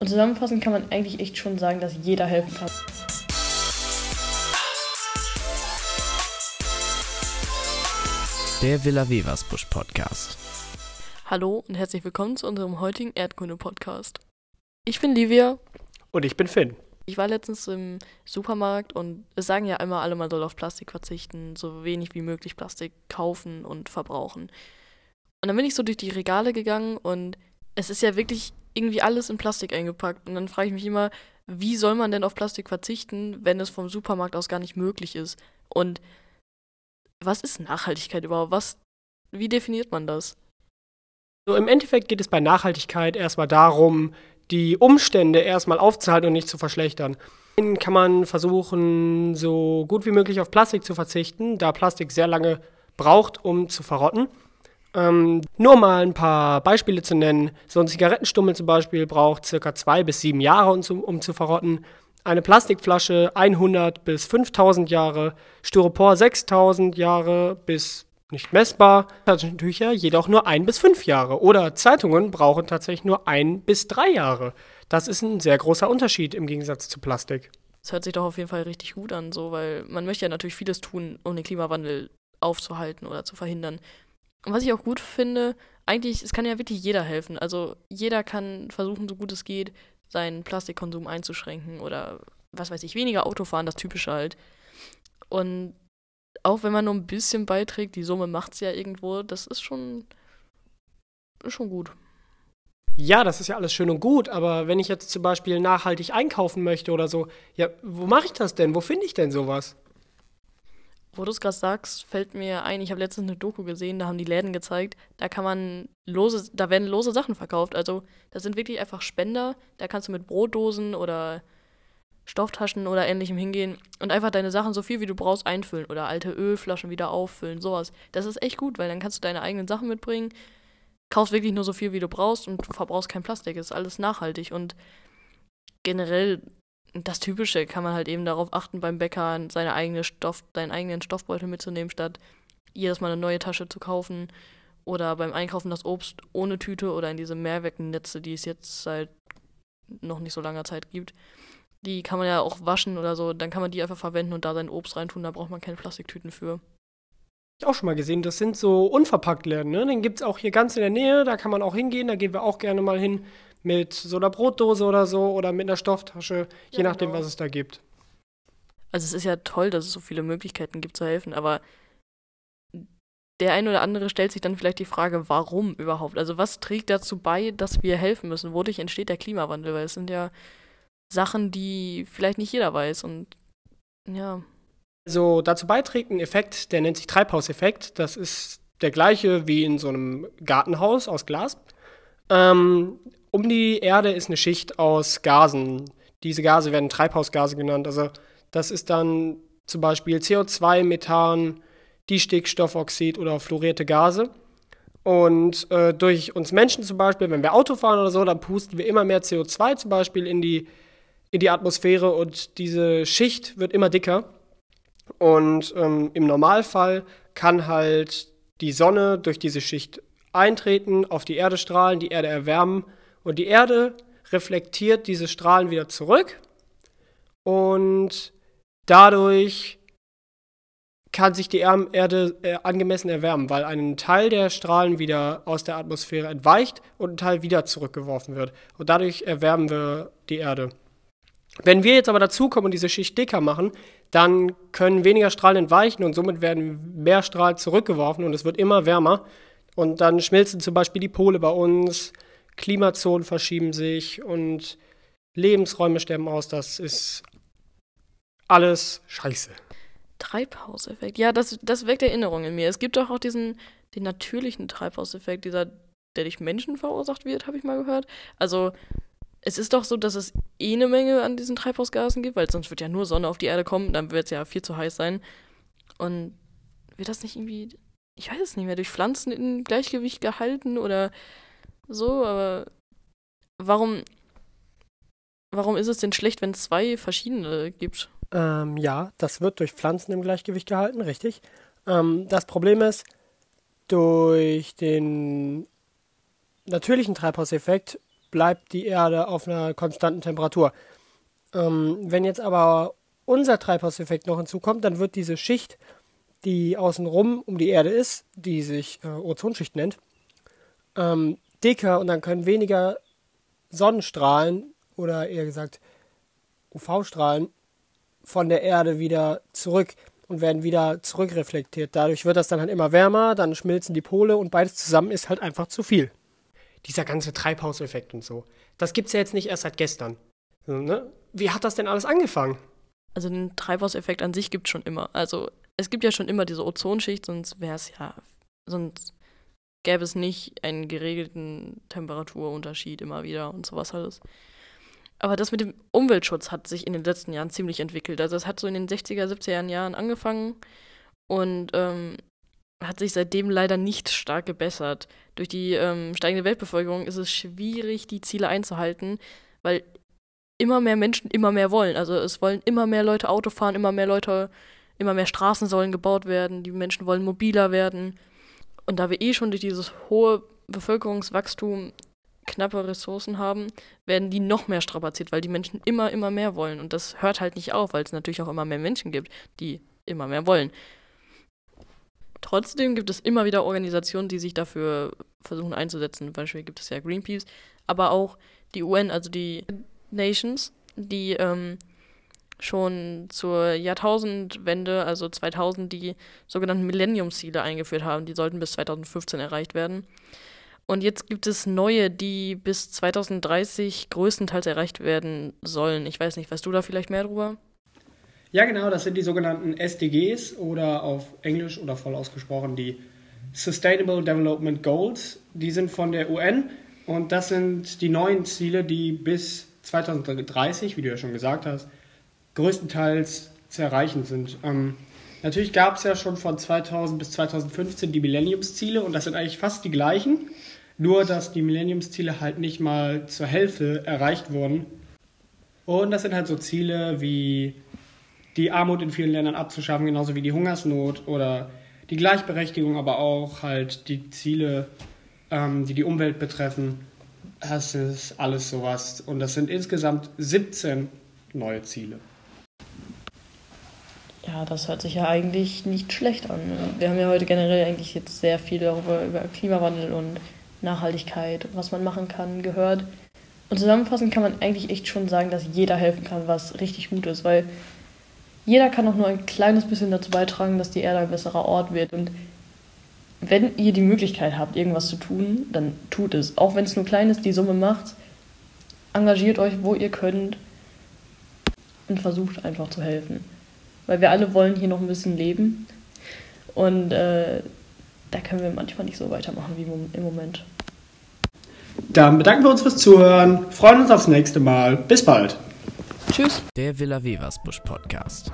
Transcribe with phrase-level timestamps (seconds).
[0.00, 2.70] Und zusammenfassend kann man eigentlich echt schon sagen, dass jeder helfen kann.
[8.62, 10.38] Der Villa Vevas Busch Podcast.
[11.26, 14.20] Hallo und herzlich willkommen zu unserem heutigen Erdkunde-Podcast.
[14.84, 15.58] Ich bin Livia.
[16.12, 16.76] Und ich bin Finn.
[17.06, 20.92] Ich war letztens im Supermarkt und es sagen ja immer alle, man soll auf Plastik
[20.92, 24.42] verzichten, so wenig wie möglich Plastik kaufen und verbrauchen.
[25.42, 27.36] Und dann bin ich so durch die Regale gegangen und
[27.74, 30.28] es ist ja wirklich irgendwie alles in Plastik eingepackt.
[30.28, 31.10] Und dann frage ich mich immer,
[31.46, 35.16] wie soll man denn auf Plastik verzichten, wenn es vom Supermarkt aus gar nicht möglich
[35.16, 35.38] ist?
[35.68, 36.00] Und
[37.22, 38.52] was ist Nachhaltigkeit überhaupt?
[38.52, 38.78] Was,
[39.32, 40.36] wie definiert man das?
[41.48, 44.14] So, im Endeffekt geht es bei Nachhaltigkeit erstmal darum,
[44.50, 47.16] die Umstände erstmal aufzuhalten und nicht zu verschlechtern.
[47.56, 52.26] Dann kann man versuchen, so gut wie möglich auf Plastik zu verzichten, da Plastik sehr
[52.26, 52.60] lange
[52.96, 54.28] braucht, um zu verrotten.
[54.94, 57.50] Ähm, nur mal ein paar Beispiele zu nennen.
[57.66, 61.32] So ein Zigarettenstummel zum Beispiel braucht circa zwei bis sieben Jahre, um zu, um zu
[61.32, 61.84] verrotten.
[62.24, 69.08] Eine Plastikflasche 100 bis 5000 Jahre, Styropor 6000 Jahre bis nicht messbar.
[69.24, 71.40] Taschentücher jedoch nur ein bis fünf Jahre.
[71.40, 74.52] Oder Zeitungen brauchen tatsächlich nur ein bis drei Jahre.
[74.88, 77.50] Das ist ein sehr großer Unterschied im Gegensatz zu Plastik.
[77.82, 80.28] Das hört sich doch auf jeden Fall richtig gut an, so, weil man möchte ja
[80.28, 82.10] natürlich vieles tun, um den Klimawandel
[82.40, 83.80] aufzuhalten oder zu verhindern.
[84.46, 87.38] Und was ich auch gut finde, eigentlich, es kann ja wirklich jeder helfen.
[87.38, 89.72] Also jeder kann versuchen, so gut es geht,
[90.08, 92.20] seinen Plastikkonsum einzuschränken oder
[92.52, 94.36] was weiß ich, weniger Auto fahren, das Typische halt.
[95.28, 95.74] Und
[96.42, 99.60] auch wenn man nur ein bisschen beiträgt, die Summe macht es ja irgendwo, das ist
[99.60, 100.06] schon,
[101.44, 101.90] ist schon gut.
[102.96, 106.12] Ja, das ist ja alles schön und gut, aber wenn ich jetzt zum Beispiel nachhaltig
[106.12, 108.74] einkaufen möchte oder so, ja, wo mache ich das denn?
[108.74, 109.76] Wo finde ich denn sowas?
[111.18, 114.06] Wo du es gerade sagst, fällt mir ein, ich habe letztens eine Doku gesehen, da
[114.06, 117.74] haben die Läden gezeigt, da kann man lose, da werden lose Sachen verkauft.
[117.74, 121.42] Also das sind wirklich einfach Spender, da kannst du mit Brotdosen oder
[122.24, 126.06] Stofftaschen oder ähnlichem hingehen und einfach deine Sachen so viel wie du brauchst einfüllen oder
[126.06, 127.92] alte Ölflaschen wieder auffüllen, sowas.
[128.12, 130.32] Das ist echt gut, weil dann kannst du deine eigenen Sachen mitbringen,
[131.10, 133.56] kaufst wirklich nur so viel wie du brauchst und du verbrauchst kein Plastik.
[133.56, 134.76] Ist alles nachhaltig und
[135.82, 136.42] generell
[136.94, 141.02] das Typische kann man halt eben darauf achten, beim Bäcker seine eigene Stoff, seinen eigenen
[141.02, 142.18] Stoffbeutel mitzunehmen, statt
[142.72, 144.28] jedes Mal eine neue Tasche zu kaufen.
[144.84, 149.10] Oder beim Einkaufen das Obst ohne Tüte oder in diese Mehrwegnetze, die es jetzt seit
[150.00, 151.12] noch nicht so langer Zeit gibt.
[151.82, 153.34] Die kann man ja auch waschen oder so.
[153.34, 155.22] Dann kann man die einfach verwenden und da sein Obst reintun.
[155.22, 156.60] Da braucht man keine Plastiktüten für.
[157.60, 159.72] Ich auch schon mal gesehen, das sind so unverpackt Läden.
[159.72, 159.84] Ne?
[159.84, 161.24] Den gibt es auch hier ganz in der Nähe.
[161.24, 162.08] Da kann man auch hingehen.
[162.08, 163.26] Da gehen wir auch gerne mal hin
[163.62, 167.20] mit so einer Brotdose oder so oder mit einer Stofftasche, je ja, nachdem, genau.
[167.20, 167.80] was es da gibt.
[168.92, 171.60] Also es ist ja toll, dass es so viele Möglichkeiten gibt zu helfen, aber
[173.40, 176.18] der eine oder andere stellt sich dann vielleicht die Frage, warum überhaupt?
[176.18, 178.52] Also was trägt dazu bei, dass wir helfen müssen?
[178.52, 179.74] Wodurch entsteht der Klimawandel?
[179.74, 180.30] Weil es sind ja
[181.12, 183.36] Sachen, die vielleicht nicht jeder weiß und
[184.10, 184.42] ja.
[185.08, 187.98] So, dazu beiträgt ein Effekt, der nennt sich Treibhauseffekt.
[187.98, 191.56] Das ist der gleiche wie in so einem Gartenhaus aus Glas.
[192.30, 192.98] Ähm,
[193.30, 195.84] um die Erde ist eine Schicht aus Gasen.
[196.22, 197.86] Diese Gase werden Treibhausgase genannt.
[197.86, 198.10] Also
[198.50, 201.60] das ist dann zum Beispiel CO2, Methan,
[202.10, 204.30] Distickstoffoxid oder fluorierte Gase.
[205.04, 208.78] Und äh, durch uns Menschen zum Beispiel, wenn wir Auto fahren oder so, dann pusten
[208.78, 210.66] wir immer mehr CO2 zum Beispiel in die
[211.30, 214.24] in die Atmosphäre und diese Schicht wird immer dicker.
[215.18, 218.28] Und ähm, im Normalfall kann halt
[218.60, 220.02] die Sonne durch diese Schicht
[220.32, 222.84] eintreten, auf die Erde strahlen, die Erde erwärmen
[223.24, 223.94] und die Erde
[224.32, 226.40] reflektiert diese Strahlen wieder zurück
[227.44, 228.32] und
[228.86, 229.78] dadurch
[231.12, 235.76] kann sich die Erde äh, angemessen erwärmen, weil ein Teil der Strahlen wieder aus der
[235.76, 238.52] Atmosphäre entweicht und ein Teil wieder zurückgeworfen wird.
[238.76, 240.68] Und dadurch erwärmen wir die Erde.
[241.64, 243.72] Wenn wir jetzt aber dazukommen und diese Schicht dicker machen,
[244.10, 248.86] dann können weniger Strahlen entweichen und somit werden mehr Strahlen zurückgeworfen und es wird immer
[248.86, 249.24] wärmer.
[249.74, 252.12] Und dann schmilzen zum Beispiel die Pole bei uns,
[252.58, 254.76] Klimazonen verschieben sich und
[255.34, 256.48] Lebensräume sterben aus.
[256.48, 257.22] Das ist
[258.48, 259.50] alles scheiße.
[260.18, 261.16] Treibhauseffekt.
[261.16, 262.68] Ja, das, das weckt Erinnerungen in mir.
[262.68, 263.56] Es gibt doch auch diesen
[263.94, 265.66] den natürlichen Treibhauseffekt, dieser,
[266.16, 268.06] der durch Menschen verursacht wird, habe ich mal gehört.
[268.36, 268.72] Also
[269.40, 272.70] es ist doch so, dass es eh eine Menge an diesen Treibhausgasen gibt, weil sonst
[272.70, 274.96] wird ja nur Sonne auf die Erde kommen, dann wird es ja viel zu heiß
[274.96, 275.22] sein.
[275.96, 276.34] Und
[276.96, 277.70] wird das nicht irgendwie,
[278.16, 281.10] ich weiß es nicht mehr, durch Pflanzen in Gleichgewicht gehalten oder
[281.88, 282.66] so, aber
[283.58, 284.02] warum,
[285.50, 288.10] warum ist es denn schlecht, wenn es zwei verschiedene gibt?
[288.32, 291.40] Ähm, ja, das wird durch Pflanzen im Gleichgewicht gehalten, richtig.
[291.86, 293.04] Ähm, das Problem ist,
[293.88, 295.66] durch den
[296.66, 297.98] natürlichen Treibhauseffekt
[298.30, 300.72] bleibt die Erde auf einer konstanten Temperatur.
[301.54, 302.94] Ähm, wenn jetzt aber
[303.24, 305.78] unser Treibhauseffekt noch hinzukommt, dann wird diese Schicht,
[306.44, 309.98] die außenrum um die Erde ist, die sich äh, Ozonschicht nennt,
[310.96, 312.98] ähm, dicker und dann können weniger
[313.70, 315.80] Sonnenstrahlen oder eher gesagt
[316.70, 317.48] UV-Strahlen
[318.24, 319.94] von der Erde wieder zurück
[320.28, 321.96] und werden wieder zurückreflektiert.
[321.96, 325.28] Dadurch wird das dann halt immer wärmer, dann schmilzen die Pole und beides zusammen ist
[325.28, 326.10] halt einfach zu viel.
[326.86, 328.44] Dieser ganze Treibhauseffekt und so.
[328.76, 330.16] Das gibt es ja jetzt nicht erst seit gestern.
[330.66, 331.10] Ne?
[331.32, 332.58] Wie hat das denn alles angefangen?
[333.14, 335.10] Also den Treibhauseffekt an sich gibt es schon immer.
[335.14, 338.14] Also es gibt ja schon immer diese Ozonschicht, sonst wäre es ja,
[338.66, 339.14] sonst
[339.88, 344.20] gäbe es nicht einen geregelten Temperaturunterschied immer wieder und sowas alles.
[345.18, 348.20] Aber das mit dem Umweltschutz hat sich in den letzten Jahren ziemlich entwickelt.
[348.20, 350.56] Also es hat so in den 60er, 70er Jahren angefangen
[351.26, 352.18] und ähm,
[352.84, 355.08] hat sich seitdem leider nicht stark gebessert.
[355.36, 359.18] Durch die ähm, steigende Weltbevölkerung ist es schwierig, die Ziele einzuhalten,
[359.62, 359.84] weil
[360.60, 361.96] immer mehr Menschen immer mehr wollen.
[361.96, 364.50] Also es wollen immer mehr Leute Auto fahren, immer mehr Leute,
[364.98, 368.18] immer mehr Straßen sollen gebaut werden, die Menschen wollen mobiler werden.
[368.88, 371.92] Und da wir eh schon durch dieses hohe Bevölkerungswachstum
[372.46, 373.66] knappe Ressourcen haben,
[374.06, 376.80] werden die noch mehr strapaziert, weil die Menschen immer, immer mehr wollen.
[376.80, 379.30] Und das hört halt nicht auf, weil es natürlich auch immer mehr Menschen gibt,
[379.60, 380.70] die immer mehr wollen.
[382.40, 385.12] Trotzdem gibt es immer wieder Organisationen, die sich dafür
[385.44, 386.28] versuchen einzusetzen.
[386.28, 387.44] Zum Beispiel gibt es ja Greenpeace,
[387.86, 388.38] aber auch
[388.74, 389.66] die UN, also die
[390.10, 391.78] Nations, die ähm,
[392.60, 396.14] schon zur Jahrtausendwende, also 2000, die
[396.46, 398.24] sogenannten Millenniumsziele eingeführt haben.
[398.24, 400.06] Die sollten bis 2015 erreicht werden.
[400.86, 406.06] Und jetzt gibt es neue, die bis 2030 größtenteils erreicht werden sollen.
[406.06, 407.56] Ich weiß nicht, weißt du da vielleicht mehr drüber?
[408.52, 412.98] Ja, genau, das sind die sogenannten SDGs oder auf Englisch oder voll ausgesprochen die
[413.52, 415.40] Sustainable Development Goals.
[415.52, 416.70] Die sind von der UN
[417.06, 421.88] und das sind die neuen Ziele, die bis 2030, wie du ja schon gesagt hast,
[422.58, 424.58] größtenteils zu erreichen sind.
[424.64, 424.94] Ähm,
[425.42, 429.58] natürlich gab es ja schon von 2000 bis 2015 die Millenniumsziele und das sind eigentlich
[429.58, 430.50] fast die gleichen.
[430.98, 434.86] Nur, dass die Millenniumsziele halt nicht mal zur Hälfte erreicht wurden.
[435.86, 437.76] Und das sind halt so Ziele wie
[438.56, 441.70] die Armut in vielen Ländern abzuschaffen, genauso wie die Hungersnot oder
[442.10, 444.88] die Gleichberechtigung, aber auch halt die Ziele,
[445.52, 446.98] ähm, die die Umwelt betreffen.
[447.60, 449.20] Das ist alles sowas.
[449.20, 451.08] Und das sind insgesamt 17
[451.52, 452.18] neue Ziele.
[454.46, 456.60] Ja, das hört sich ja eigentlich nicht schlecht an.
[456.98, 460.38] Wir haben ja heute generell eigentlich jetzt sehr viel darüber über Klimawandel und
[460.80, 463.04] Nachhaltigkeit, was man machen kann, gehört.
[463.70, 467.26] Und zusammenfassend kann man eigentlich echt schon sagen, dass jeder helfen kann, was richtig gut
[467.26, 467.64] ist, weil
[468.64, 471.92] jeder kann auch nur ein kleines bisschen dazu beitragen, dass die Erde ein besserer Ort
[471.92, 472.12] wird.
[472.12, 472.30] Und
[473.40, 476.56] wenn ihr die Möglichkeit habt, irgendwas zu tun, dann tut es.
[476.58, 478.14] Auch wenn es nur klein ist, die Summe macht.
[479.12, 480.56] Engagiert euch, wo ihr könnt
[482.08, 483.44] und versucht einfach zu helfen.
[484.08, 485.86] Weil wir alle wollen hier noch ein bisschen leben.
[486.74, 487.60] Und äh,
[488.30, 489.82] da können wir manchmal nicht so weitermachen wie
[490.16, 490.64] im Moment.
[492.08, 494.96] Dann bedanken wir uns fürs Zuhören, freuen uns aufs nächste Mal.
[494.96, 495.56] Bis bald.
[496.32, 496.62] Tschüss.
[496.76, 498.50] Der Villa Vevas Busch Podcast.